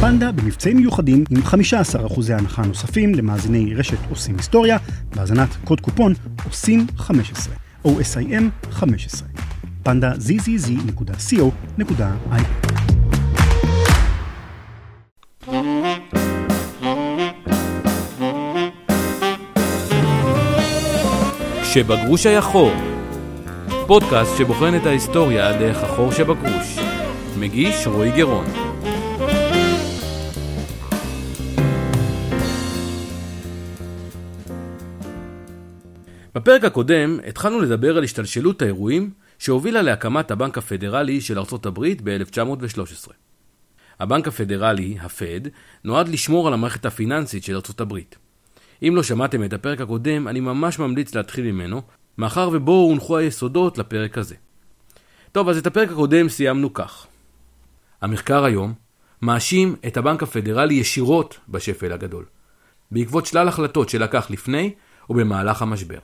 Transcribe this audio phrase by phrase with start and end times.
[0.00, 4.78] פנדה במבצעים מיוחדים עם 15% הנחה נוספים למאזיני רשת עושים היסטוריה,
[5.14, 7.54] בהאזנת קוד קופון עושים 15,
[7.84, 9.28] OSIM 15.
[9.82, 11.52] פנדה zzz.co.il
[21.62, 22.72] כשבגרוש היה חור,
[23.86, 26.78] פודקאסט שבוחן את ההיסטוריה דרך החור שבגרוש.
[27.38, 28.67] מגיש רועי גרון.
[36.38, 43.12] בפרק הקודם התחלנו לדבר על השתלשלות האירועים שהובילה להקמת הבנק הפדרלי של ארצות הברית ב-1913.
[44.00, 45.40] הבנק הפדרלי, הפד,
[45.84, 48.16] נועד לשמור על המערכת הפיננסית של ארצות הברית.
[48.82, 51.82] אם לא שמעתם את הפרק הקודם, אני ממש ממליץ להתחיל ממנו,
[52.18, 54.34] מאחר ובו הונחו היסודות לפרק הזה.
[55.32, 57.06] טוב, אז את הפרק הקודם סיימנו כך.
[58.00, 58.74] המחקר היום
[59.22, 62.24] מאשים את הבנק הפדרלי ישירות בשפל הגדול,
[62.90, 64.74] בעקבות שלל החלטות שלקח לפני
[65.10, 65.98] ובמהלך המשבר.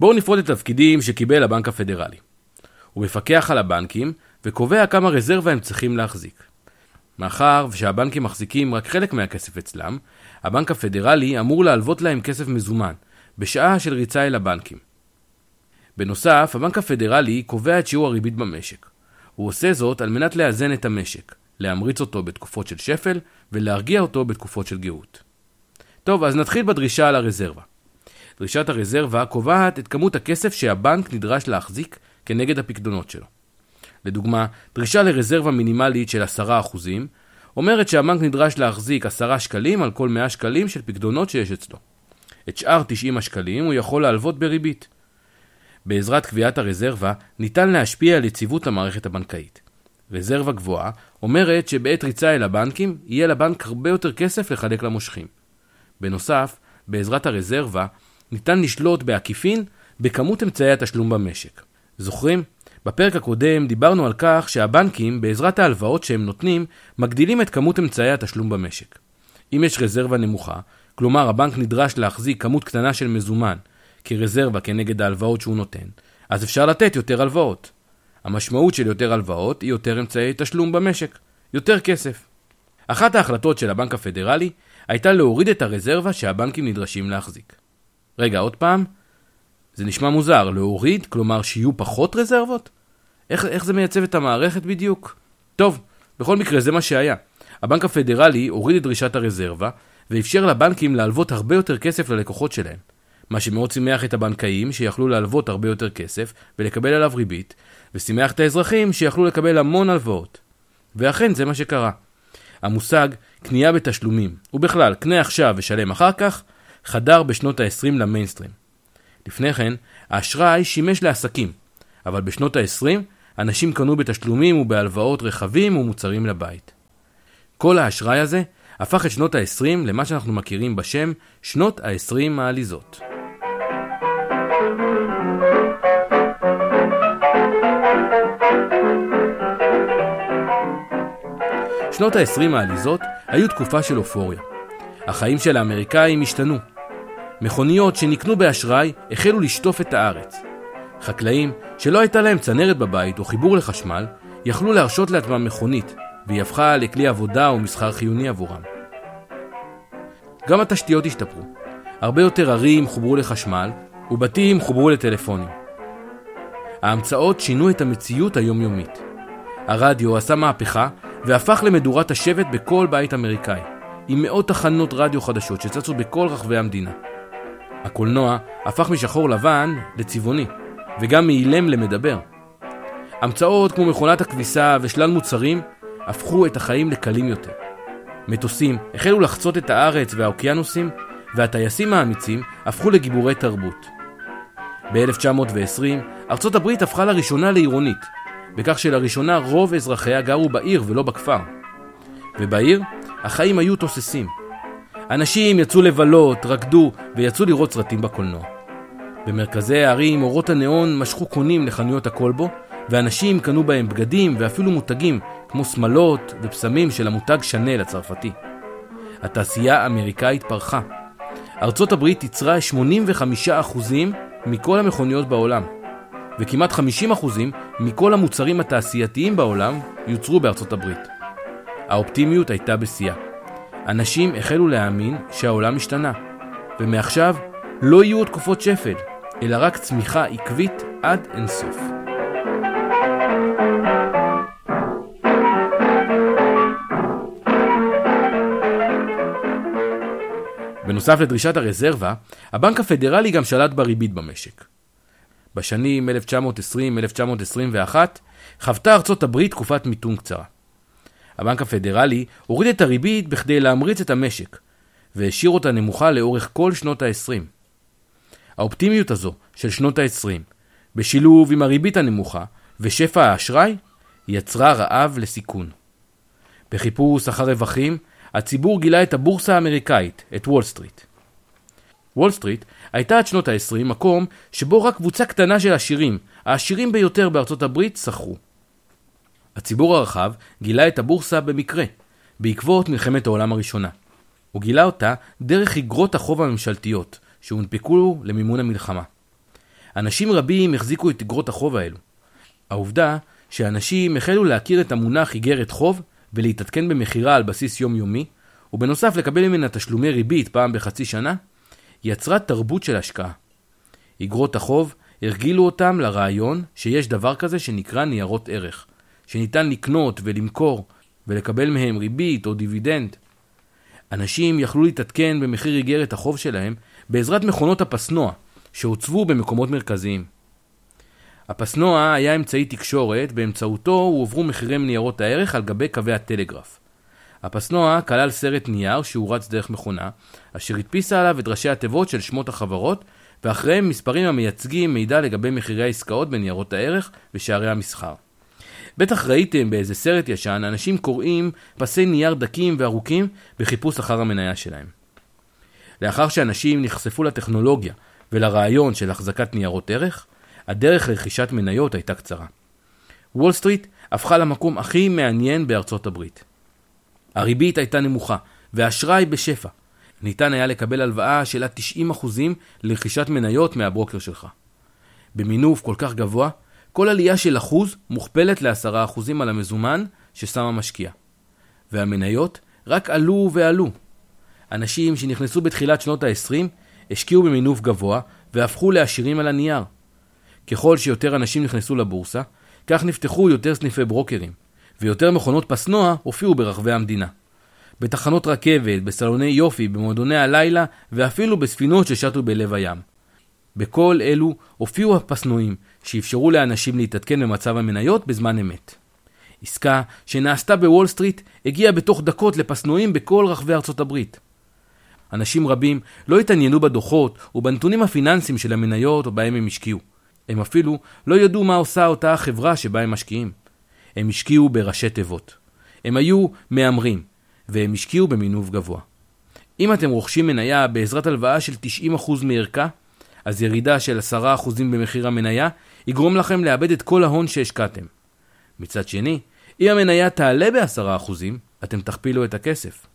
[0.00, 2.16] בואו נפרוט את התפקידים שקיבל הבנק הפדרלי.
[2.92, 4.12] הוא מפקח על הבנקים
[4.44, 6.42] וקובע כמה רזרבה הם צריכים להחזיק.
[7.18, 9.98] מאחר שהבנקים מחזיקים רק חלק מהכסף אצלם,
[10.42, 12.92] הבנק הפדרלי אמור להלוות להם כסף מזומן,
[13.38, 14.78] בשעה של ריצה אל הבנקים.
[15.96, 18.86] בנוסף, הבנק הפדרלי קובע את שיעור הריבית במשק.
[19.34, 23.20] הוא עושה זאת על מנת לאזן את המשק, להמריץ אותו בתקופות של שפל
[23.52, 25.22] ולהרגיע אותו בתקופות של גאות.
[26.04, 27.62] טוב, אז נתחיל בדרישה על הרזרבה.
[28.38, 33.26] דרישת הרזרבה קובעת את כמות הכסף שהבנק נדרש להחזיק כנגד הפקדונות שלו.
[34.04, 36.76] לדוגמה, דרישה לרזרבה מינימלית של 10%
[37.56, 41.78] אומרת שהבנק נדרש להחזיק 10 שקלים על כל 100 שקלים של פקדונות שיש אצלו.
[42.48, 44.88] את שאר 90 השקלים הוא יכול להלוות בריבית.
[45.86, 49.60] בעזרת קביעת הרזרבה ניתן להשפיע על יציבות המערכת הבנקאית.
[50.12, 50.90] רזרבה גבוהה
[51.22, 55.26] אומרת שבעת ריצה אל הבנקים יהיה לבנק הרבה יותר כסף לחלק למושכים.
[56.00, 56.56] בנוסף,
[56.88, 57.86] בעזרת הרזרבה
[58.32, 59.64] ניתן לשלוט בעקיפין
[60.00, 61.62] בכמות אמצעי התשלום במשק.
[61.98, 62.42] זוכרים?
[62.86, 66.66] בפרק הקודם דיברנו על כך שהבנקים, בעזרת ההלוואות שהם נותנים,
[66.98, 68.98] מגדילים את כמות אמצעי התשלום במשק.
[69.52, 70.60] אם יש רזרבה נמוכה,
[70.94, 73.56] כלומר הבנק נדרש להחזיק כמות קטנה של מזומן
[74.04, 75.86] כרזרבה כנגד ההלוואות שהוא נותן,
[76.28, 77.70] אז אפשר לתת יותר הלוואות.
[78.24, 81.18] המשמעות של יותר הלוואות היא יותר אמצעי תשלום במשק,
[81.54, 82.26] יותר כסף.
[82.86, 84.50] אחת ההחלטות של הבנק הפדרלי
[84.88, 87.56] הייתה להוריד את הרזרבה שהבנקים נדרשים להחזיק.
[88.18, 88.84] רגע, עוד פעם?
[89.74, 92.70] זה נשמע מוזר, להוריד, כלומר שיהיו פחות רזרבות?
[93.30, 95.16] איך, איך זה מייצב את המערכת בדיוק?
[95.56, 95.80] טוב,
[96.20, 97.14] בכל מקרה זה מה שהיה.
[97.62, 99.70] הבנק הפדרלי הוריד את דרישת הרזרבה,
[100.10, 102.76] ואפשר לבנקים להלוות הרבה יותר כסף ללקוחות שלהם.
[103.30, 107.54] מה שמאוד שימח את הבנקאים שיכלו להלוות הרבה יותר כסף ולקבל עליו ריבית,
[107.94, 110.38] ושימח את האזרחים שיכלו לקבל המון הלוואות.
[110.96, 111.90] ואכן זה מה שקרה.
[112.62, 113.08] המושג
[113.42, 116.42] קנייה בתשלומים, ובכלל קנה עכשיו ושלם אחר כך,
[116.86, 118.50] חדר בשנות ה-20 למיינסטרים.
[119.26, 119.72] לפני כן,
[120.10, 121.52] האשראי שימש לעסקים,
[122.06, 123.00] אבל בשנות ה-20
[123.38, 126.72] אנשים קנו בתשלומים ובהלוואות רכבים ומוצרים לבית.
[127.58, 128.42] כל האשראי הזה
[128.80, 131.12] הפך את שנות ה-20 למה שאנחנו מכירים בשם
[131.42, 133.00] שנות ה-20 העליזות.
[141.92, 144.40] שנות ה-20 העליזות היו תקופה של אופוריה.
[145.06, 146.75] החיים של האמריקאים השתנו.
[147.40, 150.42] מכוניות שנקנו באשראי החלו לשטוף את הארץ.
[151.02, 154.06] חקלאים שלא הייתה להם צנרת בבית או חיבור לחשמל,
[154.44, 155.94] יכלו להרשות לעצמם מכונית,
[156.26, 158.60] והיא הפכה לכלי עבודה ומסחר חיוני עבורם.
[160.48, 161.42] גם התשתיות השתפרו.
[162.00, 163.70] הרבה יותר ערים חוברו לחשמל,
[164.10, 165.48] ובתים חוברו לטלפונים.
[166.82, 169.02] ההמצאות שינו את המציאות היומיומית.
[169.66, 170.88] הרדיו עשה מהפכה
[171.24, 173.60] והפך למדורת השבט בכל בית אמריקאי,
[174.08, 176.90] עם מאות תחנות רדיו חדשות שצצו בכל רחבי המדינה.
[177.86, 180.46] הקולנוע הפך משחור לבן לצבעוני,
[181.00, 182.18] וגם מאילם למדבר.
[183.22, 185.60] המצאות כמו מכונת הכביסה ושלל מוצרים
[186.06, 187.50] הפכו את החיים לקלים יותר.
[188.28, 190.90] מטוסים החלו לחצות את הארץ והאוקיינוסים,
[191.34, 193.86] והטייסים האמיצים הפכו לגיבורי תרבות.
[194.92, 195.82] ב-1920
[196.30, 198.04] ארצות הברית הפכה לראשונה לעירונית,
[198.56, 201.38] בכך שלראשונה רוב אזרחיה גרו בעיר ולא בכפר.
[202.40, 202.80] ובעיר
[203.24, 204.26] החיים היו תוססים.
[205.10, 208.42] אנשים יצאו לבלות, רקדו ויצאו לראות סרטים בקולנוע.
[209.26, 212.48] במרכזי הערים אורות הניאון משכו קונים לחנויות הכלבו,
[212.88, 218.30] ואנשים קנו בהם בגדים ואפילו מותגים כמו שמלות ופסמים של המותג שנל הצרפתי.
[219.22, 220.80] התעשייה האמריקאית פרחה.
[221.62, 222.56] ארצות הברית ייצרה
[223.76, 223.78] 85%
[224.46, 225.62] מכל המכוניות בעולם,
[226.38, 226.76] וכמעט 50%
[227.80, 231.08] מכל המוצרים התעשייתיים בעולם יוצרו בארצות הברית.
[231.88, 233.25] האופטימיות הייתה בשיאה.
[233.88, 236.12] אנשים החלו להאמין שהעולם השתנה,
[236.80, 237.36] ומעכשיו
[237.82, 238.94] לא יהיו תקופות שפל,
[239.42, 241.78] אלא רק צמיחה עקבית עד אינסוף.
[250.86, 252.14] בנוסף לדרישת הרזרבה,
[252.52, 254.64] הבנק הפדרלי גם שלט בריבית במשק.
[255.54, 257.94] בשנים 1920-1921
[258.60, 260.55] חוותה ארצות הברית תקופת מיתון קצרה.
[261.38, 264.58] הבנק הפדרלי הוריד את הריבית בכדי להמריץ את המשק,
[265.16, 267.42] והשאיר אותה נמוכה לאורך כל שנות ה-20.
[268.58, 270.40] האופטימיות הזו של שנות ה-20,
[270.96, 272.44] בשילוב עם הריבית הנמוכה
[272.80, 273.76] ושפע האשראי,
[274.28, 275.70] יצרה רעב לסיכון.
[276.70, 277.98] בחיפוש אחר רווחים,
[278.34, 281.00] הציבור גילה את הבורסה האמריקאית, את וול סטריט.
[282.16, 287.28] וול סטריט הייתה עד שנות ה-20 מקום שבו רק קבוצה קטנה של עשירים, העשירים ביותר
[287.28, 288.36] בארצות הברית, שכרו.
[289.56, 290.32] הציבור הרחב
[290.62, 291.84] גילה את הבורסה במקרה,
[292.40, 293.88] בעקבות מלחמת העולם הראשונה.
[294.52, 299.02] הוא גילה אותה דרך אגרות החוב הממשלתיות, שהונפקו למימון המלחמה.
[299.96, 301.96] אנשים רבים החזיקו את אגרות החוב האלו.
[302.70, 303.18] העובדה
[303.50, 308.24] שאנשים החלו להכיר את המונח איגרת חוב ולהתעדכן במכירה על בסיס יומיומי,
[308.72, 311.34] ובנוסף לקבל ממנה תשלומי ריבית פעם בחצי שנה,
[312.04, 313.30] יצרה תרבות של השקעה.
[314.22, 318.86] אגרות החוב הרגילו אותם לרעיון שיש דבר כזה שנקרא ניירות ערך,
[319.26, 320.86] שניתן לקנות ולמכור
[321.26, 323.16] ולקבל מהם ריבית או דיבידנד.
[324.12, 326.74] אנשים יכלו להתעדכן במחיר איגרת החוב שלהם
[327.08, 328.32] בעזרת מכונות הפסנוע,
[328.72, 330.24] שהוצבו במקומות מרכזיים.
[331.48, 336.80] הפסנוע היה אמצעי תקשורת, באמצעותו הועברו מחירי ניירות הערך על גבי קווי הטלגרף.
[337.42, 340.10] הפסנוע כלל סרט נייר שהורץ דרך מכונה,
[340.52, 343.04] אשר הדפיסה עליו את ראשי התיבות של שמות החברות,
[343.44, 348.14] ואחריהם מספרים המייצגים מידע לגבי מחירי העסקאות בניירות הערך ושערי המסחר.
[348.98, 353.28] בטח ראיתם באיזה סרט ישן אנשים קוראים פסי נייר דקים וארוכים
[353.58, 354.86] בחיפוש אחר המניה שלהם.
[356.02, 357.94] לאחר שאנשים נחשפו לטכנולוגיה
[358.32, 360.26] ולרעיון של החזקת ניירות ערך,
[360.68, 362.46] הדרך לרכישת מניות הייתה קצרה.
[363.34, 366.44] וול סטריט הפכה למקום הכי מעניין בארצות הברית.
[367.34, 368.36] הריבית הייתה נמוכה,
[368.72, 369.68] והאשראי בשפע.
[370.22, 371.70] ניתן היה לקבל הלוואה של עד
[372.22, 372.26] 90%
[372.82, 374.46] לרכישת מניות מהברוקר שלך.
[375.34, 376.50] במינוף כל כך גבוה,
[376.96, 380.04] כל עלייה של אחוז מוכפלת ל-10% על המזומן
[380.34, 381.10] ששם המשקיע.
[381.92, 383.90] והמניות רק עלו ועלו.
[384.72, 386.66] אנשים שנכנסו בתחילת שנות ה-20
[387.10, 388.20] השקיעו במינוף גבוה
[388.54, 389.82] והפכו לעשירים על הנייר.
[390.66, 392.42] ככל שיותר אנשים נכנסו לבורסה,
[392.86, 394.52] כך נפתחו יותר סניפי ברוקרים,
[395.00, 397.26] ויותר מכונות פסנוע הופיעו ברחבי המדינה.
[398.00, 402.98] בתחנות רכבת, בסלוני יופי, במועדוני הלילה, ואפילו בספינות ששטו בלב הים.
[403.76, 405.76] בכל אלו הופיעו הפסנועים,
[406.06, 408.94] שאפשרו לאנשים להתעדכן במצב המניות בזמן אמת.
[409.62, 414.40] עסקה שנעשתה בוול סטריט הגיעה בתוך דקות לפסנועים בכל רחבי ארצות הברית.
[415.32, 419.98] אנשים רבים לא התעניינו בדוחות ובנתונים הפיננסיים של המניות או בהם הם השקיעו.
[420.48, 423.52] הם אפילו לא ידעו מה עושה אותה החברה שבה הם משקיעים.
[424.16, 425.54] הם השקיעו בראשי תיבות.
[426.04, 427.22] הם היו מהמרים,
[427.68, 429.00] והם השקיעו במינוף גבוה.
[429.80, 431.72] אם אתם רוכשים מניה בעזרת הלוואה של
[432.16, 432.86] 90% מערכה,
[433.46, 434.34] אז ירידה של 10%
[434.78, 435.68] במחיר המניה
[436.06, 438.04] יגרום לכם לאבד את כל ההון שהשקעתם.
[438.80, 439.40] מצד שני,
[439.80, 441.32] אם המניה תעלה ב-10%,
[441.84, 443.06] אתם תכפילו את הכסף.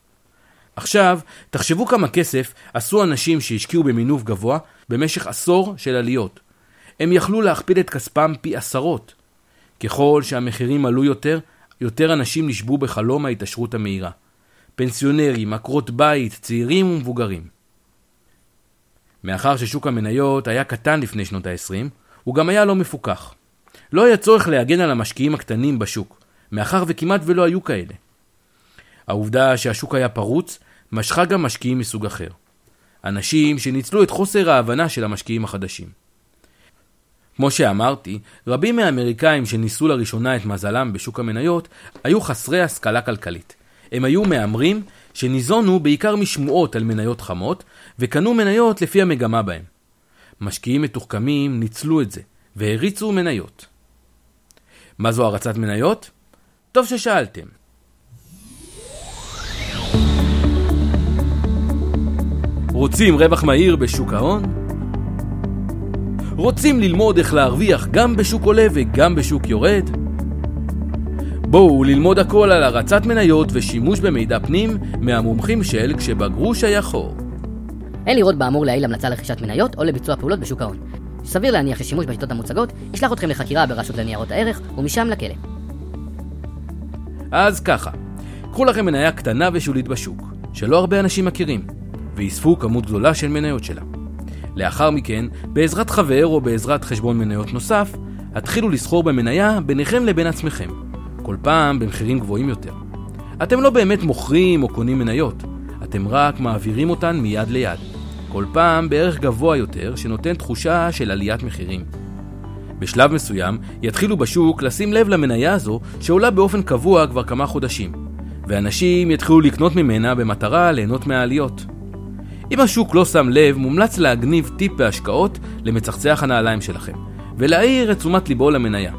[0.75, 1.19] עכשיו,
[1.49, 4.59] תחשבו כמה כסף עשו אנשים שהשקיעו במינוף גבוה
[4.89, 6.39] במשך עשור של עליות.
[6.99, 9.13] הם יכלו להכפיל את כספם פי עשרות.
[9.79, 11.39] ככל שהמחירים עלו יותר,
[11.81, 14.11] יותר אנשים נשבו בחלום ההתעשרות המהירה.
[14.75, 17.60] פנסיונרים, עקרות בית, צעירים ומבוגרים.
[19.23, 21.89] מאחר ששוק המניות היה קטן לפני שנות ה-20,
[22.23, 23.33] הוא גם היה לא מפוקח.
[23.93, 27.93] לא היה צורך להגן על המשקיעים הקטנים בשוק, מאחר וכמעט ולא היו כאלה.
[29.07, 30.59] העובדה שהשוק היה פרוץ,
[30.91, 32.27] משכה גם משקיעים מסוג אחר.
[33.05, 35.87] אנשים שניצלו את חוסר ההבנה של המשקיעים החדשים.
[37.35, 41.67] כמו שאמרתי, רבים מהאמריקאים שניסו לראשונה את מזלם בשוק המניות
[42.03, 43.55] היו חסרי השכלה כלכלית.
[43.91, 44.81] הם היו מהמרים
[45.13, 47.63] שניזונו בעיקר משמועות על מניות חמות,
[48.01, 49.61] וקנו מניות לפי המגמה בהם.
[50.41, 52.21] משקיעים מתוחכמים ניצלו את זה,
[52.55, 53.65] והריצו מניות.
[54.99, 56.11] מה זו הרצת מניות?
[56.71, 57.45] טוב ששאלתם.
[62.73, 64.43] רוצים רווח מהיר בשוק ההון?
[66.35, 69.89] רוצים ללמוד איך להרוויח גם בשוק עולה וגם בשוק יורד?
[71.41, 77.20] בואו ללמוד הכל על הרצת מניות ושימוש במידע פנים מהמומחים של כשבגרוש היה חור.
[78.07, 80.77] אין לראות באמור לעיל המלצה לרכישת מניות או לביצוע פעולות בשוק ההון.
[81.25, 85.33] סביר להניח ששימוש בשיטות המוצגות ישלח אתכם לחקירה ברשות לניירות הערך ומשם לכלא.
[87.31, 87.91] אז ככה,
[88.51, 90.21] קחו לכם מניה קטנה ושולית בשוק,
[90.53, 91.67] שלא הרבה אנשים מכירים,
[92.15, 93.81] ואיספו כמות גדולה של מניות שלה.
[94.55, 97.95] לאחר מכן, בעזרת חבר או בעזרת חשבון מניות נוסף,
[98.35, 100.69] התחילו לסחור במניה ביניכם לבין עצמכם,
[101.23, 102.73] כל פעם במחירים גבוהים יותר.
[103.43, 105.43] אתם לא באמת מוכרים או קונים מניות,
[105.83, 107.79] אתם רק מעבירים אותן מיד ליד,
[108.31, 111.83] כל פעם בערך גבוה יותר שנותן תחושה של עליית מחירים.
[112.79, 117.91] בשלב מסוים יתחילו בשוק לשים לב למניה הזו שעולה באופן קבוע כבר כמה חודשים,
[118.47, 121.65] ואנשים יתחילו לקנות ממנה במטרה ליהנות מהעליות.
[122.51, 126.95] אם השוק לא שם לב, מומלץ להגניב טיפ בהשקעות למצחצח הנעליים שלכם,
[127.37, 128.93] ולהעיר את תשומת ליבו למניה.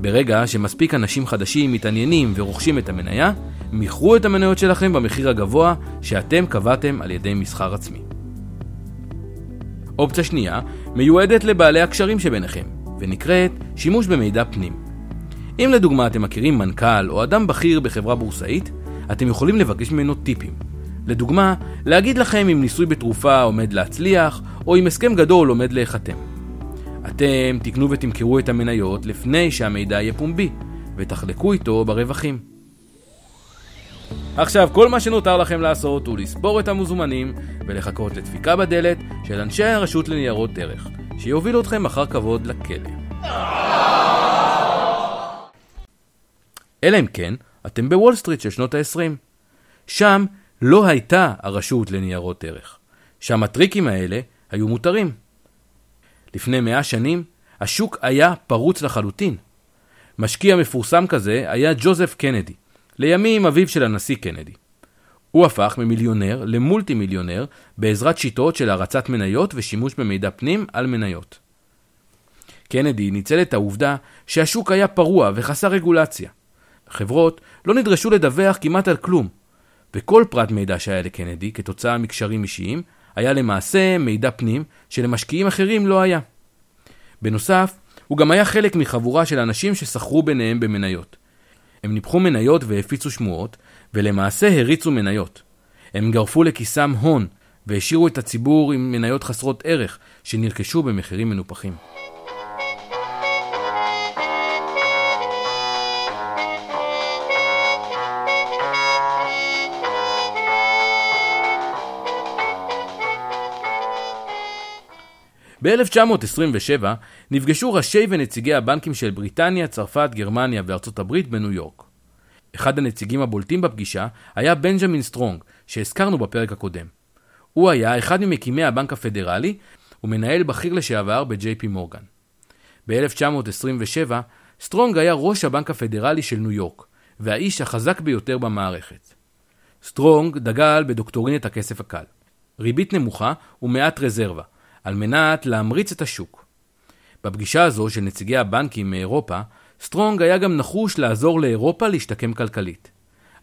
[0.00, 3.32] ברגע שמספיק אנשים חדשים מתעניינים ורוכשים את המניה,
[3.72, 7.98] מכרו את המניות שלכם במחיר הגבוה שאתם קבעתם על ידי מסחר עצמי.
[9.98, 10.60] אופציה שנייה
[10.94, 12.64] מיועדת לבעלי הקשרים שביניכם,
[13.00, 14.72] ונקראת שימוש במידע פנים.
[15.58, 18.70] אם לדוגמה אתם מכירים מנכ"ל או אדם בכיר בחברה בורסאית,
[19.12, 20.52] אתם יכולים לבקש ממנו טיפים.
[21.06, 21.54] לדוגמה,
[21.86, 26.16] להגיד לכם אם ניסוי בתרופה עומד להצליח, או אם הסכם גדול עומד להיחתם.
[27.06, 30.48] אתם תקנו ותמכרו את המניות לפני שהמידע יהיה פומבי,
[30.96, 32.57] ותחלקו איתו ברווחים.
[34.36, 37.34] עכשיו, כל מה שנותר לכם לעשות הוא לספור את המוזמנים
[37.66, 40.88] ולחכות לדפיקה בדלת של אנשי הרשות לניירות ערך,
[41.18, 42.90] שיובילו אתכם אחר כבוד לכלא.
[46.84, 47.34] אלא אם כן,
[47.66, 49.00] אתם בוול סטריט של שנות ה-20.
[49.86, 50.24] שם
[50.62, 52.78] לא הייתה הרשות לניירות ערך.
[53.20, 55.12] שם הטריקים האלה היו מותרים.
[56.34, 57.24] לפני מאה שנים,
[57.60, 59.36] השוק היה פרוץ לחלוטין.
[60.18, 62.54] משקיע מפורסם כזה היה ג'וזף קנדי,
[62.98, 64.52] לימים אביו של הנשיא קנדי.
[65.30, 67.44] הוא הפך ממיליונר למולטי מיליונר
[67.78, 71.38] בעזרת שיטות של הרצת מניות ושימוש במידע פנים על מניות.
[72.68, 76.30] קנדי ניצל את העובדה שהשוק היה פרוע וחסר רגולציה.
[76.88, 79.28] חברות לא נדרשו לדווח כמעט על כלום,
[79.94, 82.82] וכל פרט מידע שהיה לקנדי כתוצאה מקשרים אישיים
[83.16, 86.20] היה למעשה מידע פנים שלמשקיעים אחרים לא היה.
[87.22, 87.74] בנוסף,
[88.08, 91.17] הוא גם היה חלק מחבורה של אנשים שסחרו ביניהם במניות.
[91.84, 93.56] הם ניפחו מניות והפיצו שמועות,
[93.94, 95.42] ולמעשה הריצו מניות.
[95.94, 97.26] הם גרפו לכיסם הון,
[97.66, 101.72] והשאירו את הציבור עם מניות חסרות ערך, שנרכשו במחירים מנופחים.
[115.62, 116.84] ב-1927
[117.30, 121.82] נפגשו ראשי ונציגי הבנקים של בריטניה, צרפת, גרמניה וארצות הברית בניו יורק.
[122.54, 126.86] אחד הנציגים הבולטים בפגישה היה בנג'מין סטרונג, שהזכרנו בפרק הקודם.
[127.52, 129.56] הוא היה אחד ממקימי הבנק הפדרלי
[130.04, 132.02] ומנהל בכיר לשעבר ב-JP מורגן.
[132.88, 134.12] ב-1927
[134.60, 136.86] סטרונג היה ראש הבנק הפדרלי של ניו יורק,
[137.20, 139.14] והאיש החזק ביותר במערכת.
[139.82, 142.04] סטרונג דגל בדוקטרינת הכסף הקל.
[142.60, 144.42] ריבית נמוכה ומעט רזרבה,
[144.88, 146.44] על מנת להמריץ את השוק.
[147.24, 149.40] בפגישה הזו של נציגי הבנקים מאירופה,
[149.80, 152.90] סטרונג היה גם נחוש לעזור לאירופה להשתקם כלכלית.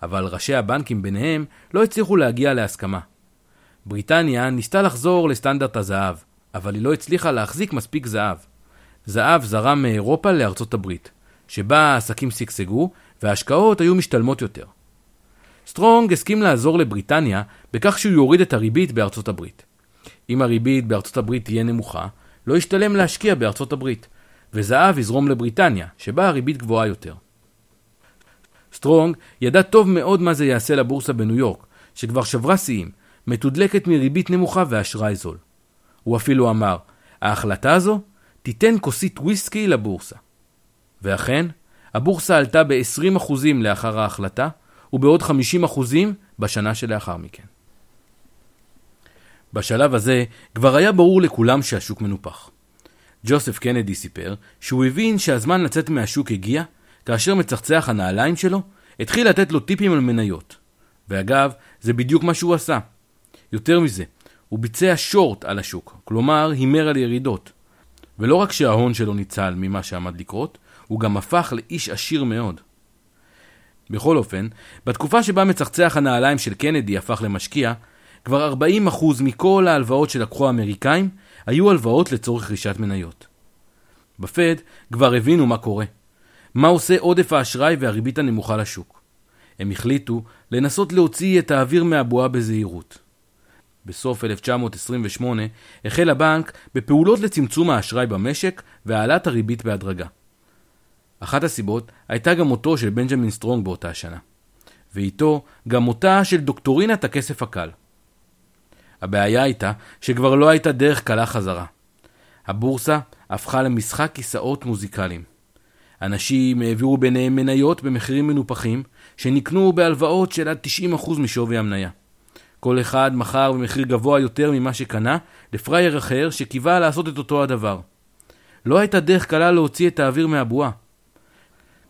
[0.02, 3.00] אבל ראשי הבנקים ביניהם לא הצליחו להגיע להסכמה.
[3.86, 6.16] בריטניה ניסתה לחזור לסטנדרט הזהב,
[6.54, 8.38] אבל היא לא הצליחה להחזיק מספיק זהב.
[9.06, 11.12] זהב זרם מאירופה לארצות הברית,
[11.48, 12.92] שבה העסקים שגשגו
[13.24, 14.66] וההשקעות היו משתלמות יותר.
[15.68, 17.42] סטרונג הסכים לעזור לבריטניה
[17.74, 19.66] בכך שהוא יוריד את הריבית בארצות הברית.
[20.30, 22.08] אם הריבית בארצות הברית תהיה נמוכה,
[22.48, 24.08] לא ישתלם להשקיע בארצות הברית,
[24.54, 27.14] וזהב יזרום לבריטניה, שבה הריבית גבוהה יותר.
[28.74, 31.66] סטרונג ידע טוב מאוד מה זה יעשה לבורסה בניו יורק,
[31.96, 32.92] שכבר שברה שיאים,
[33.28, 35.38] מתודלקת מריבית נמוכה ואשראי זול.
[36.04, 36.78] הוא אפילו אמר,
[37.22, 38.02] ההחלטה הזו
[38.44, 40.16] תיתן כוסית וויסקי לבורסה.
[41.02, 41.46] ואכן,
[41.94, 44.50] הבורסה עלתה ב-20% לאחר ההחלטה,
[44.94, 45.26] ובעוד 50%
[46.40, 47.44] בשנה שלאחר מכן.
[49.56, 50.24] בשלב הזה
[50.56, 52.50] כבר היה ברור לכולם שהשוק מנופח.
[53.26, 56.64] ג'וסף קנדי סיפר שהוא הבין שהזמן לצאת מהשוק הגיע,
[57.06, 58.62] כאשר מצחצח הנעליים שלו
[59.00, 60.56] התחיל לתת לו טיפים על מניות.
[61.10, 62.80] ואגב, זה בדיוק מה שהוא עשה.
[63.52, 64.04] יותר מזה,
[64.50, 67.52] הוא ביצע שורט על השוק, כלומר הימר על ירידות.
[68.20, 70.58] ולא רק שההון שלו ניצל ממה שעמד לקרות,
[70.88, 72.62] הוא גם הפך לאיש עשיר מאוד.
[73.90, 74.48] בכל אופן,
[74.86, 77.74] בתקופה שבה מצחצח הנעליים של קנדי הפך למשקיע,
[78.26, 81.10] כבר 40% מכל ההלוואות שלקחו האמריקאים
[81.46, 83.28] היו הלוואות לצורך רכישת מניות.
[84.20, 84.56] בפד
[84.94, 85.86] כבר הבינו מה קורה.
[86.54, 89.02] מה עושה עודף האשראי והריבית הנמוכה לשוק.
[89.60, 92.98] הם החליטו לנסות להוציא את האוויר מהבועה בזהירות.
[93.86, 95.44] בסוף 1928
[95.86, 100.08] החל הבנק בפעולות לצמצום האשראי במשק והעלאת הריבית בהדרגה.
[101.20, 104.18] אחת הסיבות הייתה גם מותו של בנג'מין סטרונג באותה שנה.
[104.96, 107.70] ואיתו גם מותה של דוקטרינת הכסף הקל.
[109.06, 109.72] הבעיה הייתה
[110.02, 111.66] שכבר לא הייתה דרך קלה חזרה.
[112.48, 115.24] הבורסה הפכה למשחק כיסאות מוזיקליים.
[116.02, 118.84] אנשים העבירו ביניהם מניות במחירים מנופחים,
[119.18, 120.58] שנקנו בהלוואות של עד
[120.94, 121.90] 90% משווי המניה.
[122.60, 125.18] כל אחד מכר במחיר גבוה יותר ממה שקנה
[125.54, 127.80] לפרייר אחר שקיווה לעשות את אותו הדבר.
[128.66, 130.72] לא הייתה דרך קלה להוציא את האוויר מהבועה.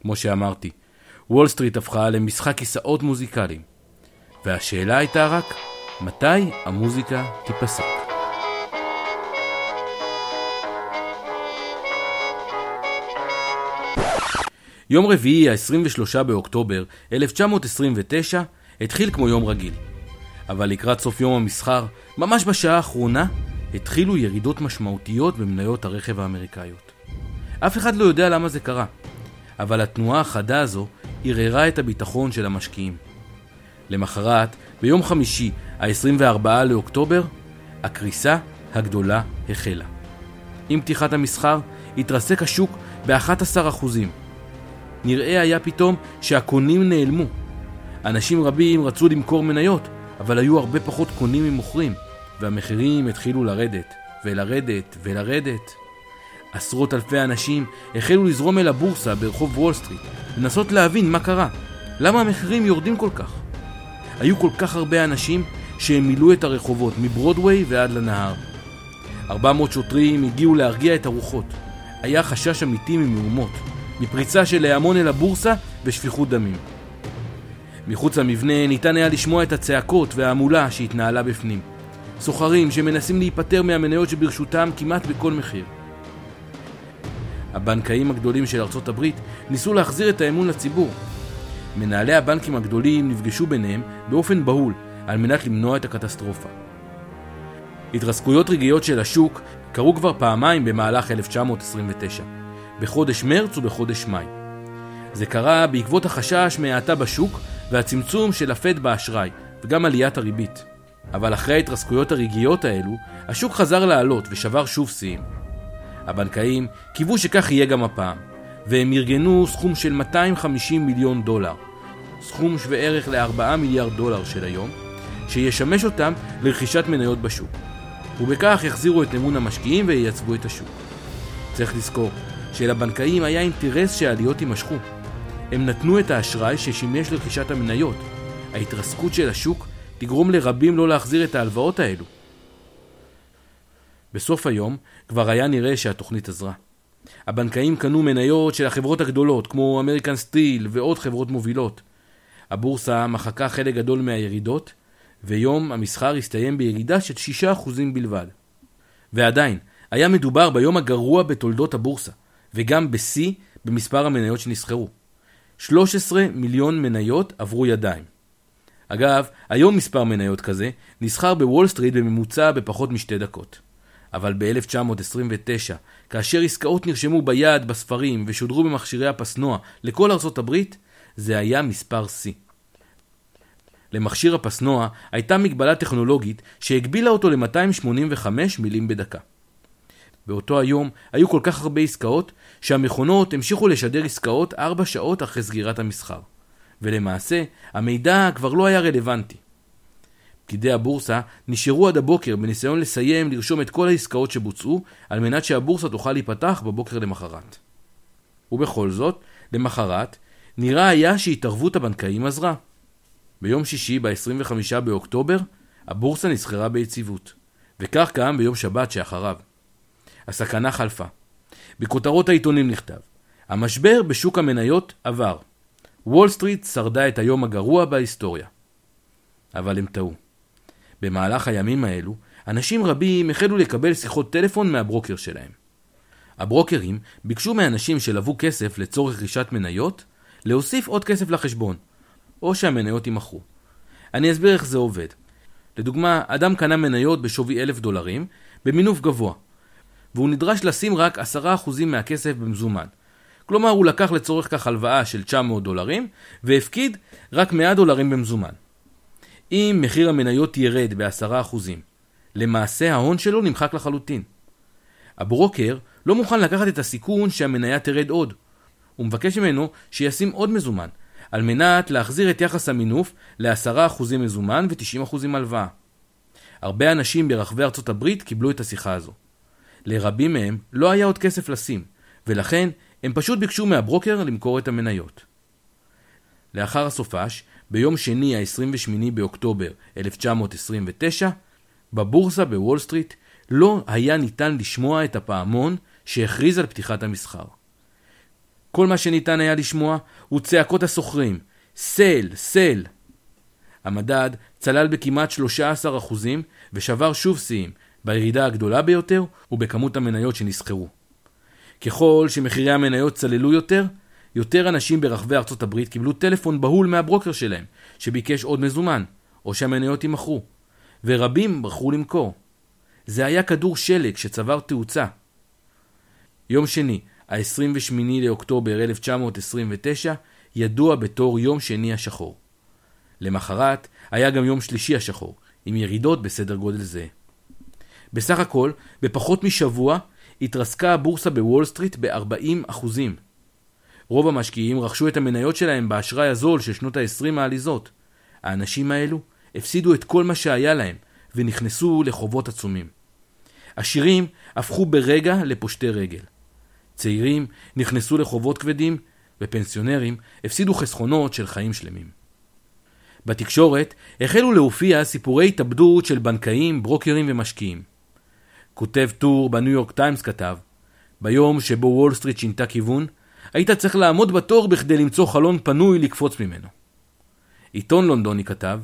[0.01, 0.72] כמו שאמרתי,
[1.29, 3.62] וול סטריט הפכה למשחק כיסאות מוזיקליים.
[4.45, 5.45] והשאלה הייתה רק,
[6.02, 7.84] מתי המוזיקה תיפסק?
[14.90, 16.84] יום רביעי, ה-23 באוקטובר
[17.14, 18.42] 1929,
[18.82, 19.74] התחיל כמו יום רגיל.
[20.50, 21.86] אבל לקראת סוף יום המסחר,
[22.18, 23.25] ממש בשעה האחרונה,
[23.74, 26.92] התחילו ירידות משמעותיות במניות הרכב האמריקאיות.
[27.60, 28.86] אף אחד לא יודע למה זה קרה,
[29.60, 30.88] אבל התנועה החדה הזו
[31.25, 32.98] ערערה את הביטחון של המשקיעים.
[33.90, 37.24] למחרת, ביום חמישי, ה-24 לאוקטובר,
[37.84, 38.38] הקריסה
[38.74, 39.86] הגדולה החלה.
[40.70, 41.60] עם פתיחת המסחר,
[41.98, 42.77] התרסק השוק
[43.08, 43.86] ב-11%.
[45.05, 47.24] נראה היה פתאום שהקונים נעלמו.
[48.05, 49.88] אנשים רבים רצו למכור מניות,
[50.20, 51.94] אבל היו הרבה פחות קונים ממוכרים,
[52.41, 53.94] והמחירים התחילו לרדת,
[54.25, 55.72] ולרדת, ולרדת.
[56.53, 57.65] עשרות אלפי אנשים
[57.96, 60.01] החלו לזרום אל הבורסה ברחוב וול סטריט,
[60.38, 61.48] לנסות להבין מה קרה,
[62.00, 63.32] למה המחירים יורדים כל כך.
[64.20, 65.44] היו כל כך הרבה אנשים
[65.86, 68.34] שהם מילאו את הרחובות מברודוויי ועד לנהר.
[69.30, 71.46] 400 שוטרים הגיעו להרגיע את הרוחות.
[72.01, 73.50] היה חשש אמיתי ממהומות,
[74.00, 76.58] מפריצה של ההמון אל הבורסה ושפיכות דמים.
[77.88, 81.60] מחוץ למבנה ניתן היה לשמוע את הצעקות וההמולה שהתנהלה בפנים.
[82.20, 85.65] סוחרים שמנסים להיפטר מהמניות שברשותם כמעט בכל מחיר.
[87.54, 89.15] הבנקאים הגדולים של ארצות הברית
[89.50, 90.89] ניסו להחזיר את האמון לציבור.
[91.77, 94.74] מנהלי הבנקים הגדולים נפגשו ביניהם באופן בהול
[95.07, 96.50] על מנת למנוע את הקטסטרופה.
[97.94, 99.41] התרסקויות רגעיות של השוק
[99.72, 102.24] קרו כבר פעמיים במהלך 1929,
[102.79, 104.25] בחודש מרץ ובחודש מאי.
[105.13, 107.39] זה קרה בעקבות החשש מהאטה בשוק
[107.72, 109.29] והצמצום של הפד באשראי,
[109.63, 110.65] וגם עליית הריבית.
[111.13, 115.22] אבל אחרי ההתרסקויות הרגעיות האלו, השוק חזר לעלות ושבר שוב שיאים.
[116.07, 118.18] הבנקאים קיוו שכך יהיה גם הפעם,
[118.68, 121.53] והם ארגנו סכום של 250 מיליון דולר,
[122.22, 124.70] סכום שווה ערך ל-4 מיליארד דולר של היום,
[125.29, 127.50] שישמש אותם לרכישת מניות בשוק.
[128.22, 130.68] ובכך יחזירו את אמון המשקיעים וייצבו את השוק.
[131.53, 132.09] צריך לזכור
[132.53, 134.75] שלבנקאים היה אינטרס שהעליות יימשכו.
[135.51, 137.96] הם נתנו את האשראי ששימש לרכישת המניות.
[138.53, 142.05] ההתרסקות של השוק תגרום לרבים לא להחזיר את ההלוואות האלו.
[144.14, 146.51] בסוף היום כבר היה נראה שהתוכנית עזרה.
[147.27, 151.81] הבנקאים קנו מניות של החברות הגדולות, כמו אמריקן סטיל ועוד חברות מובילות.
[152.51, 154.74] הבורסה מחקה חלק גדול מהירידות,
[155.25, 157.14] ויום המסחר הסתיים בירידה של
[157.64, 158.27] 6% בלבד.
[159.14, 159.57] ועדיין,
[159.92, 162.11] היה מדובר ביום הגרוע בתולדות הבורסה,
[162.53, 163.31] וגם בשיא
[163.66, 164.90] במספר המניות שנסחרו.
[165.57, 168.03] 13 מיליון מניות עברו ידיים.
[168.88, 170.70] אגב, היום מספר מניות כזה
[171.01, 173.59] נסחר בוול סטריט בממוצע בפחות משתי דקות.
[174.14, 175.74] אבל ב-1929,
[176.09, 180.77] כאשר עסקאות נרשמו ביד, בספרים ושודרו במכשירי הפסנוע לכל ארצות הברית,
[181.16, 182.33] זה היה מספר שיא.
[183.96, 188.27] למכשיר הפסנוע הייתה מגבלה טכנולוגית שהגבילה אותו ל-285
[188.60, 189.20] מילים בדקה.
[190.27, 192.31] באותו היום היו כל כך הרבה עסקאות,
[192.62, 196.20] שהמכונות המשיכו לשדר עסקאות 4 שעות אחרי סגירת המסחר.
[196.81, 199.38] ולמעשה, המידע כבר לא היה רלוונטי.
[200.46, 205.90] פקידי הבורסה נשארו עד הבוקר בניסיון לסיים לרשום את כל העסקאות שבוצעו, על מנת שהבורסה
[205.90, 207.58] תוכל להיפתח בבוקר למחרת.
[208.51, 209.20] ובכל זאת,
[209.53, 210.18] למחרת,
[210.58, 212.53] נראה היה שהתערבות הבנקאים עזרה.
[213.41, 215.37] ביום שישי, ב-25 באוקטובר,
[215.87, 217.33] הבורסה נסחרה ביציבות,
[217.79, 219.37] וכך גם ביום שבת שאחריו.
[220.27, 221.05] הסכנה חלפה.
[221.79, 223.00] בכותרות העיתונים נכתב,
[223.50, 225.37] המשבר בשוק המניות עבר.
[226.07, 228.48] וול סטריט שרדה את היום הגרוע בהיסטוריה.
[229.55, 230.13] אבל הם טעו.
[231.01, 232.15] במהלך הימים האלו,
[232.48, 235.51] אנשים רבים החלו לקבל שיחות טלפון מהברוקר שלהם.
[236.37, 240.05] הברוקרים ביקשו מאנשים שלוו כסף לצורך רכישת מניות,
[240.45, 241.75] להוסיף עוד כסף לחשבון,
[242.41, 243.41] או שהמניות יימכרו.
[244.13, 245.07] אני אסביר איך זה עובד.
[245.77, 248.25] לדוגמה, אדם קנה מניות בשווי אלף דולרים,
[248.65, 249.33] במינוף גבוה,
[250.15, 251.21] והוא נדרש לשים רק 10%
[251.85, 252.85] מהכסף במזומן.
[253.45, 256.07] כלומר, הוא לקח לצורך כך הלוואה של 900 דולרים,
[256.43, 256.98] והפקיד
[257.33, 258.53] רק 100 דולרים במזומן.
[259.51, 261.55] אם מחיר המניות ירד ב-10%,
[262.35, 264.24] למעשה ההון שלו נמחק לחלוטין.
[265.17, 268.33] הברוקר לא מוכן לקחת את הסיכון שהמניה תרד עוד.
[268.95, 270.89] הוא מבקש ממנו שישים עוד מזומן,
[271.35, 275.67] על מנת להחזיר את יחס המינוף ל-10% מזומן ו-90% הלוואה.
[276.61, 279.11] הרבה אנשים ברחבי ארצות הברית קיבלו את השיחה הזו.
[279.85, 281.83] לרבים מהם לא היה עוד כסף לשים,
[282.27, 282.69] ולכן
[283.03, 285.25] הם פשוט ביקשו מהברוקר למכור את המניות.
[286.53, 291.29] לאחר הסופש, ביום שני ה-28 באוקטובר 1929,
[291.93, 293.13] בבורסה בוול סטריט
[293.50, 297.45] לא היה ניתן לשמוע את הפעמון שהכריז על פתיחת המסחר.
[298.75, 299.98] כל מה שניתן היה לשמוע
[300.29, 301.40] הוא צעקות הסוחרים,
[301.75, 302.85] סל, סל.
[303.83, 305.35] המדד צלל בכמעט 13%
[306.74, 307.72] ושבר שוב שיאים,
[308.05, 310.88] בירידה הגדולה ביותר ובכמות המניות שנסחרו.
[311.81, 313.85] ככל שמחירי המניות צללו יותר,
[314.35, 317.66] יותר אנשים ברחבי ארצות הברית קיבלו טלפון בהול מהברוקר שלהם,
[318.00, 319.03] שביקש עוד מזומן,
[319.46, 320.44] או שהמניות יימכרו,
[321.03, 322.33] ורבים בחרו למכור.
[323.05, 325.05] זה היה כדור שלג שצבר תאוצה.
[326.50, 330.14] יום שני, ה-28 לאוקטובר 1929,
[330.55, 332.38] ידוע בתור יום שני השחור.
[333.22, 335.35] למחרת היה גם יום שלישי השחור,
[335.66, 337.05] עם ירידות בסדר גודל זה.
[338.14, 339.98] בסך הכל, בפחות משבוע,
[340.42, 343.16] התרסקה הבורסה בוול סטריט ב-40 אחוזים.
[344.07, 347.92] רוב המשקיעים רכשו את המניות שלהם באשראי הזול של שנות ה-20 העליזות.
[348.44, 349.22] האנשים האלו
[349.55, 350.96] הפסידו את כל מה שהיה להם,
[351.35, 352.88] ונכנסו לחובות עצומים.
[353.75, 356.20] עשירים הפכו ברגע לפושטי רגל.
[356.96, 358.98] צעירים נכנסו לחובות כבדים,
[359.42, 362.10] ופנסיונרים הפסידו חסכונות של חיים שלמים.
[363.25, 367.84] בתקשורת החלו להופיע סיפורי התאבדות של בנקאים, ברוקרים ומשקיעים.
[368.74, 370.58] כותב טור בניו יורק טיימס כתב,
[371.22, 373.08] ביום שבו וול סטריט שינתה כיוון,
[373.53, 376.68] היית צריך לעמוד בתור בכדי למצוא חלון פנוי לקפוץ ממנו.
[377.74, 378.79] עיתון לונדוני כתב,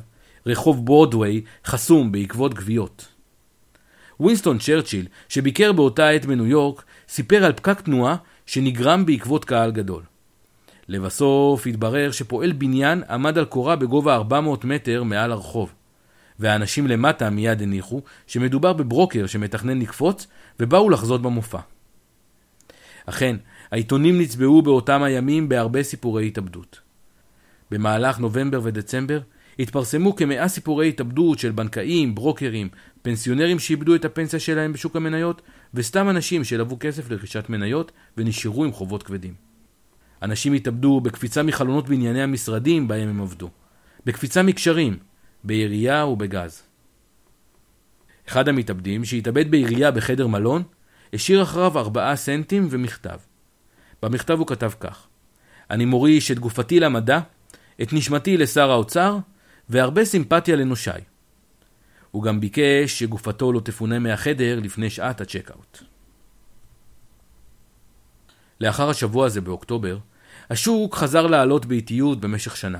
[0.46, 3.08] רחוב ברודוויי חסום בעקבות גוויות.
[4.20, 10.02] ווינסטון צ'רצ'יל, שביקר באותה עת בניו יורק, סיפר על פקק תנועה שנגרם בעקבות קהל גדול.
[10.88, 15.72] לבסוף התברר שפועל בניין עמד על קורה בגובה 400 מטר מעל הרחוב.
[16.38, 20.26] והאנשים למטה מיד הניחו שמדובר בברוקר שמתכנן לקפוץ
[20.60, 21.58] ובאו לחזות במופע.
[23.06, 23.36] אכן,
[23.70, 26.80] העיתונים נצבעו באותם הימים בהרבה סיפורי התאבדות.
[27.70, 29.20] במהלך נובמבר ודצמבר
[29.58, 32.68] התפרסמו כמאה סיפורי התאבדות של בנקאים, ברוקרים,
[33.02, 35.42] פנסיונרים שאיבדו את הפנסיה שלהם בשוק המניות,
[35.74, 39.34] וסתם אנשים שלוו כסף לרכישת מניות ונשארו עם חובות כבדים.
[40.22, 43.50] אנשים התאבדו בקפיצה מחלונות בנייני המשרדים בהם הם עבדו,
[44.06, 44.98] בקפיצה מקשרים,
[45.44, 46.62] בירייה ובגז.
[48.28, 50.62] אחד המתאבדים, שהתאבד בירייה בחדר מלון,
[51.12, 53.18] השאיר אחריו ארבעה סנטים ומכתב.
[54.02, 55.06] במכתב הוא כתב כך:
[55.70, 57.20] אני מוריש את גופתי למדע,
[57.82, 59.18] את נשמתי לשר האוצר,
[59.68, 61.00] והרבה סימפתיה לנושיי.
[62.12, 65.78] הוא גם ביקש שגופתו לא תפונה מהחדר לפני שעת הצ'קאוט.
[68.60, 69.98] לאחר השבוע הזה באוקטובר,
[70.50, 72.78] השוק חזר לעלות באיטיות במשך שנה.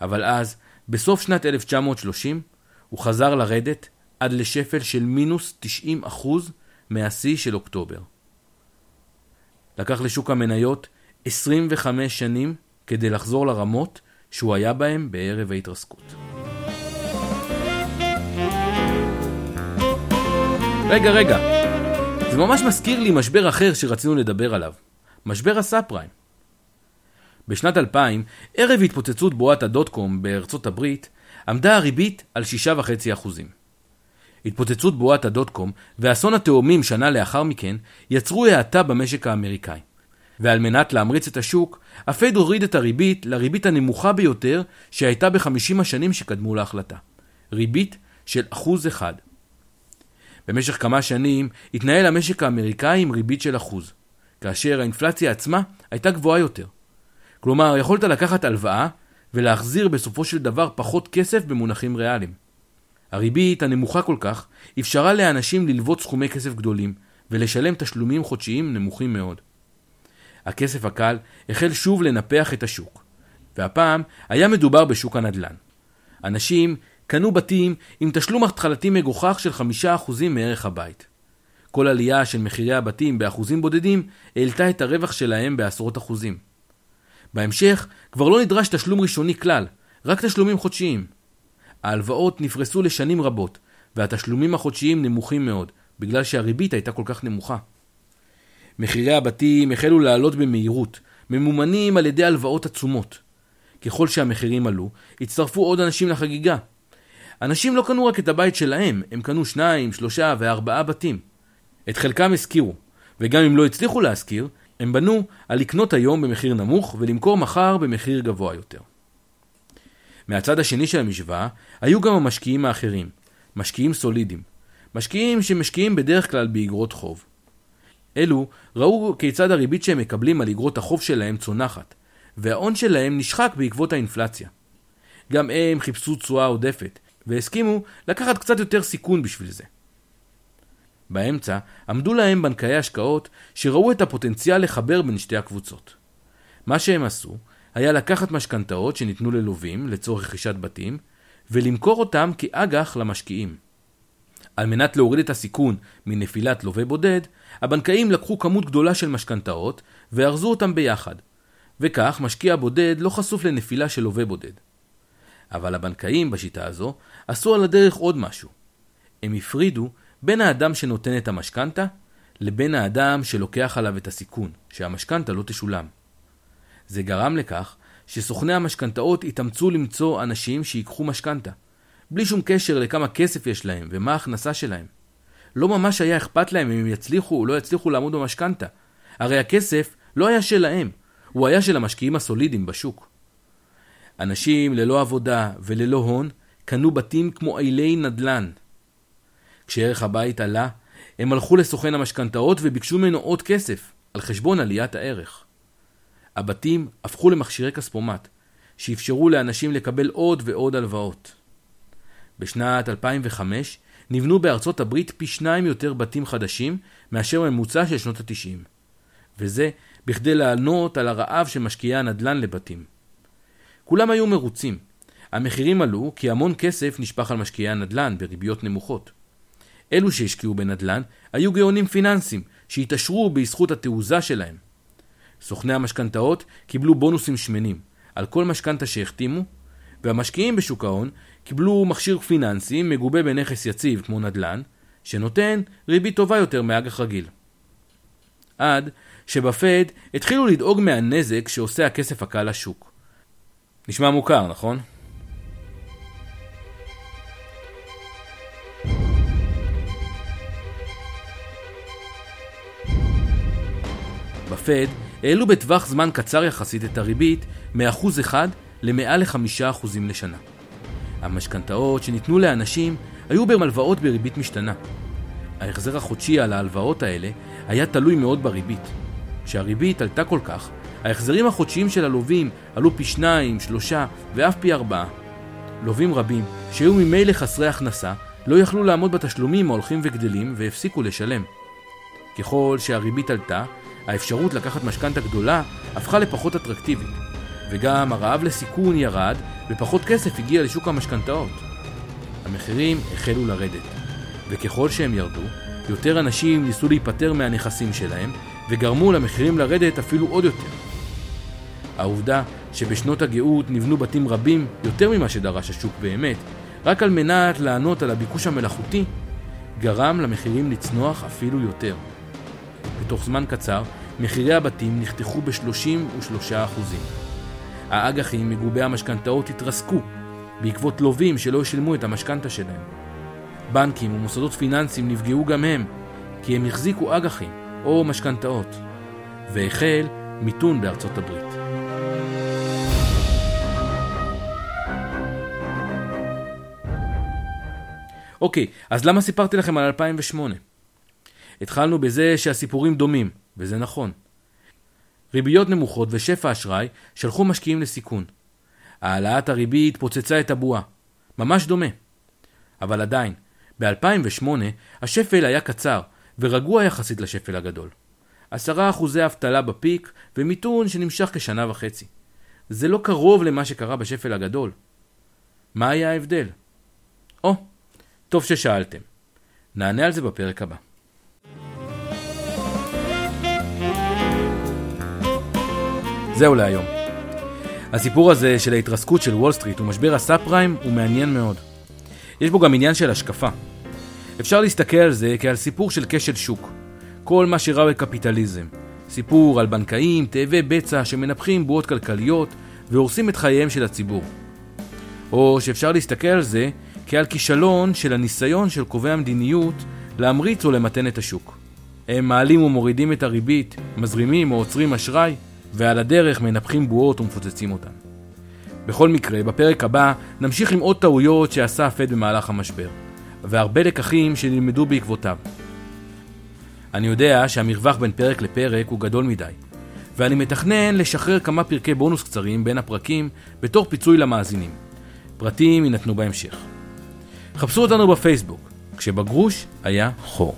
[0.00, 0.56] אבל אז,
[0.88, 2.42] בסוף שנת 1930,
[2.88, 3.88] הוא חזר לרדת
[4.20, 6.26] עד לשפל של מינוס 90%
[6.90, 7.98] מהשיא של אוקטובר.
[9.78, 10.88] לקח לשוק המניות
[11.24, 12.54] 25 שנים
[12.86, 14.00] כדי לחזור לרמות
[14.30, 16.21] שהוא היה בהם בערב ההתרסקות.
[20.92, 21.38] רגע, רגע,
[22.30, 24.72] זה ממש מזכיר לי משבר אחר שרצינו לדבר עליו,
[25.26, 26.08] משבר הסאב פריים.
[27.48, 28.24] בשנת 2000,
[28.56, 31.08] ערב התפוצצות בועת הדוט קום בארצות הברית,
[31.48, 33.28] עמדה הריבית על 6.5%.
[34.44, 37.76] התפוצצות בועת הדוט קום ואסון התאומים שנה לאחר מכן
[38.10, 39.80] יצרו האטה במשק האמריקאי.
[40.40, 46.12] ועל מנת להמריץ את השוק, הפד הוריד את הריבית לריבית הנמוכה ביותר שהייתה בחמישים השנים
[46.12, 46.96] שקדמו להחלטה.
[47.52, 49.14] ריבית של אחוז אחד.
[50.48, 53.92] במשך כמה שנים התנהל המשק האמריקאי עם ריבית של אחוז,
[54.40, 56.66] כאשר האינפלציה עצמה הייתה גבוהה יותר.
[57.40, 58.88] כלומר, יכולת לקחת הלוואה
[59.34, 62.32] ולהחזיר בסופו של דבר פחות כסף במונחים ריאליים.
[63.12, 64.46] הריבית הנמוכה כל כך
[64.80, 66.94] אפשרה לאנשים ללוות סכומי כסף גדולים
[67.30, 69.40] ולשלם תשלומים חודשיים נמוכים מאוד.
[70.46, 73.04] הכסף הקל החל שוב לנפח את השוק,
[73.56, 75.54] והפעם היה מדובר בשוק הנדל"ן.
[76.24, 76.76] אנשים
[77.12, 81.06] קנו בתים עם תשלום התחלתי מגוחך של 5% מערך הבית.
[81.70, 84.02] כל עלייה של מחירי הבתים באחוזים בודדים
[84.36, 86.38] העלתה את הרווח שלהם בעשרות אחוזים.
[87.34, 89.66] בהמשך כבר לא נדרש תשלום ראשוני כלל,
[90.04, 91.06] רק תשלומים חודשיים.
[91.82, 93.58] ההלוואות נפרסו לשנים רבות,
[93.96, 97.56] והתשלומים החודשיים נמוכים מאוד, בגלל שהריבית הייתה כל כך נמוכה.
[98.78, 103.18] מחירי הבתים החלו לעלות במהירות, ממומנים על ידי הלוואות עצומות.
[103.82, 106.56] ככל שהמחירים עלו, הצטרפו עוד אנשים לחגיגה.
[107.42, 111.18] אנשים לא קנו רק את הבית שלהם, הם קנו שניים, שלושה וארבעה בתים.
[111.88, 112.74] את חלקם השכירו,
[113.20, 114.48] וגם אם לא הצליחו להשכיר,
[114.80, 118.78] הם בנו על לקנות היום במחיר נמוך ולמכור מחר במחיר גבוה יותר.
[120.28, 121.48] מהצד השני של המשוואה
[121.80, 123.08] היו גם המשקיעים האחרים,
[123.56, 124.42] משקיעים סולידיים,
[124.94, 127.24] משקיעים שמשקיעים בדרך כלל באגרות חוב.
[128.16, 131.94] אלו ראו כיצד הריבית שהם מקבלים על אגרות החוב שלהם צונחת,
[132.36, 134.48] וההון שלהם נשחק בעקבות האינפלציה.
[135.32, 139.64] גם הם חיפשו תשואה עודפת, והסכימו לקחת קצת יותר סיכון בשביל זה.
[141.10, 141.58] באמצע
[141.88, 145.96] עמדו להם בנקאי השקעות שראו את הפוטנציאל לחבר בין שתי הקבוצות.
[146.66, 147.36] מה שהם עשו
[147.74, 150.98] היה לקחת משכנתאות שניתנו ללווים לצורך רכישת בתים
[151.50, 153.56] ולמכור אותם כאג"ח למשקיעים.
[154.56, 157.20] על מנת להוריד את הסיכון מנפילת לווה בודד,
[157.62, 159.82] הבנקאים לקחו כמות גדולה של משכנתאות
[160.12, 161.14] וארזו אותם ביחד,
[161.80, 164.52] וכך משקיע בודד לא חשוף לנפילה של לווה בודד.
[165.52, 166.94] אבל הבנקאים בשיטה הזו
[167.28, 168.48] עשו על הדרך עוד משהו.
[169.22, 169.90] הם הפרידו
[170.22, 171.86] בין האדם שנותן את המשכנתה
[172.40, 175.86] לבין האדם שלוקח עליו את הסיכון, שהמשכנתה לא תשולם.
[176.88, 181.50] זה גרם לכך שסוכני המשכנתאות התאמצו למצוא אנשים שיקחו משכנתה,
[182.10, 184.86] בלי שום קשר לכמה כסף יש להם ומה ההכנסה שלהם.
[185.56, 188.66] לא ממש היה אכפת להם אם הם יצליחו או לא יצליחו לעמוד במשכנתה.
[189.18, 190.90] הרי הכסף לא היה שלהם,
[191.32, 193.11] הוא היה של המשקיעים הסולידיים בשוק.
[194.22, 196.28] אנשים ללא עבודה וללא הון
[196.64, 198.50] קנו בתים כמו אילי נדל"ן.
[199.66, 200.68] כשערך הבית עלה,
[201.18, 205.44] הם הלכו לסוכן המשכנתאות וביקשו ממנו עוד כסף, על חשבון עליית הערך.
[206.36, 208.28] הבתים הפכו למכשירי כספומט,
[208.76, 211.32] שאפשרו לאנשים לקבל עוד ועוד הלוואות.
[212.38, 213.78] בשנת 2005
[214.10, 216.78] נבנו בארצות הברית פי שניים יותר בתים חדשים
[217.12, 218.68] מאשר ממוצע של שנות ה-90.
[219.38, 219.70] וזה
[220.06, 222.84] בכדי לענות על הרעב של משקיעי הנדל"ן לבתים.
[223.92, 224.78] כולם היו מרוצים.
[225.32, 229.10] המחירים עלו כי המון כסף נשפך על משקיעי הנדל"ן בריביות נמוכות.
[229.92, 231.02] אלו שהשקיעו בנדל"ן
[231.32, 234.56] היו גאונים פיננסיים שהתעשרו בזכות התעוזה שלהם.
[235.40, 237.78] סוכני המשכנתאות קיבלו בונוסים שמנים
[238.14, 239.44] על כל משכנתה שהחתימו,
[240.04, 241.10] והמשקיעים בשוק ההון
[241.44, 244.62] קיבלו מכשיר פיננסי מגובה בנכס יציב כמו נדל"ן,
[245.04, 247.26] שנותן ריבית טובה יותר מאג"ח רגיל.
[248.58, 248.90] עד
[249.26, 252.91] שבפד התחילו לדאוג מהנזק שעושה הכסף הקל לשוק.
[253.88, 254.78] נשמע מוכר, נכון?
[264.50, 264.86] בפד
[265.22, 268.34] העלו בטווח זמן קצר יחסית את הריבית מ-1%
[268.82, 270.36] למעל ל-5% לשנה.
[271.22, 272.96] המשכנתאות שניתנו לאנשים
[273.28, 274.74] היו במלוואות בריבית משתנה.
[275.60, 277.30] ההחזר החודשי על ההלוואות האלה
[277.68, 278.90] היה תלוי מאוד בריבית.
[279.44, 280.70] כשהריבית עלתה כל כך,
[281.04, 285.04] ההחזרים החודשיים של הלווים עלו פי שניים, שלושה ואף פי ארבעה.
[285.84, 288.12] לווים רבים, שהיו ממילא חסרי הכנסה,
[288.46, 291.42] לא יכלו לעמוד בתשלומים ההולכים וגדלים והפסיקו לשלם.
[292.38, 293.64] ככל שהריבית עלתה,
[294.06, 295.62] האפשרות לקחת משכנתה גדולה
[295.94, 297.08] הפכה לפחות אטרקטיבית,
[297.70, 299.36] וגם הרעב לסיכון ירד
[299.70, 301.50] ופחות כסף הגיע לשוק המשכנתאות.
[302.44, 303.82] המחירים החלו לרדת,
[304.48, 305.40] וככל שהם ירדו,
[305.88, 308.32] יותר אנשים ניסו להיפטר מהנכסים שלהם,
[308.70, 310.91] וגרמו למחירים לרדת אפילו עוד יותר.
[311.98, 316.36] העובדה שבשנות הגאות נבנו בתים רבים יותר ממה שדרש השוק באמת,
[316.84, 319.04] רק על מנת לענות על הביקוש המלאכותי,
[319.80, 321.94] גרם למחירים לצנוח אפילו יותר.
[323.04, 323.82] בתוך זמן קצר,
[324.20, 326.80] מחירי הבתים נחתכו ב-33%.
[327.90, 330.00] האג"חים מגובי המשכנתאות התרסקו
[330.62, 332.80] בעקבות לווים שלא שילמו את המשכנתה שלהם.
[333.72, 335.84] בנקים ומוסדות פיננסיים נפגעו גם הם,
[336.42, 337.50] כי הם החזיקו אג"חים
[337.84, 338.76] או משכנתאות,
[339.52, 340.06] והחל
[340.40, 341.51] מיתון בארצות הברית.
[348.42, 350.54] אוקיי, אז למה סיפרתי לכם על 2008?
[351.60, 354.12] התחלנו בזה שהסיפורים דומים, וזה נכון.
[355.34, 358.24] ריביות נמוכות ושפע אשראי שלחו משקיעים לסיכון.
[359.00, 360.82] העלאת הריבית פוצצה את הבועה.
[361.38, 361.86] ממש דומה.
[362.82, 363.34] אבל עדיין,
[363.78, 364.46] ב-2008
[365.02, 366.00] השפל היה קצר
[366.38, 367.88] ורגוע יחסית לשפל הגדול.
[368.50, 372.06] עשרה אחוזי אבטלה בפיק ומיתון שנמשך כשנה וחצי.
[372.68, 374.70] זה לא קרוב למה שקרה בשפל הגדול.
[375.74, 376.46] מה היה ההבדל?
[377.44, 377.71] או,
[378.32, 378.98] טוב ששאלתם.
[379.76, 380.76] נענה על זה בפרק הבא.
[386.34, 386.84] זהו להיום.
[387.92, 391.56] הסיפור הזה של ההתרסקות של וול סטריט ומשבר הסאב פריים הוא מעניין מאוד.
[392.40, 393.48] יש בו גם עניין של השקפה.
[394.40, 396.72] אפשר להסתכל על זה כעל סיפור של כשל שוק.
[397.24, 398.66] כל מה שרע בקפיטליזם.
[399.08, 402.48] סיפור על בנקאים, תאבי בצע שמנפחים בועות כלכליות
[402.90, 404.22] והורסים את חייהם של הציבור.
[405.32, 406.70] או שאפשר להסתכל על זה
[407.06, 409.74] כעל כישלון של הניסיון של קובעי המדיניות
[410.18, 411.58] להמריץ או למתן את השוק.
[412.08, 415.34] הם מעלים ומורידים את הריבית, מזרימים או עוצרים אשראי,
[415.72, 417.90] ועל הדרך מנפחים בועות ומפוצצים אותן.
[418.86, 422.88] בכל מקרה, בפרק הבא נמשיך עם עוד טעויות שעשה הפד במהלך המשבר,
[423.44, 425.36] והרבה לקחים שנלמדו בעקבותיו.
[426.94, 429.44] אני יודע שהמרווח בין פרק לפרק הוא גדול מדי,
[430.16, 433.28] ואני מתכנן לשחרר כמה פרקי בונוס קצרים בין הפרקים
[433.60, 434.70] בתור פיצוי למאזינים.
[435.36, 436.71] פרטים יינתנו בהמשך.
[437.56, 438.60] חפשו אותנו בפייסבוק,
[438.96, 440.56] כשבגרוש היה חור.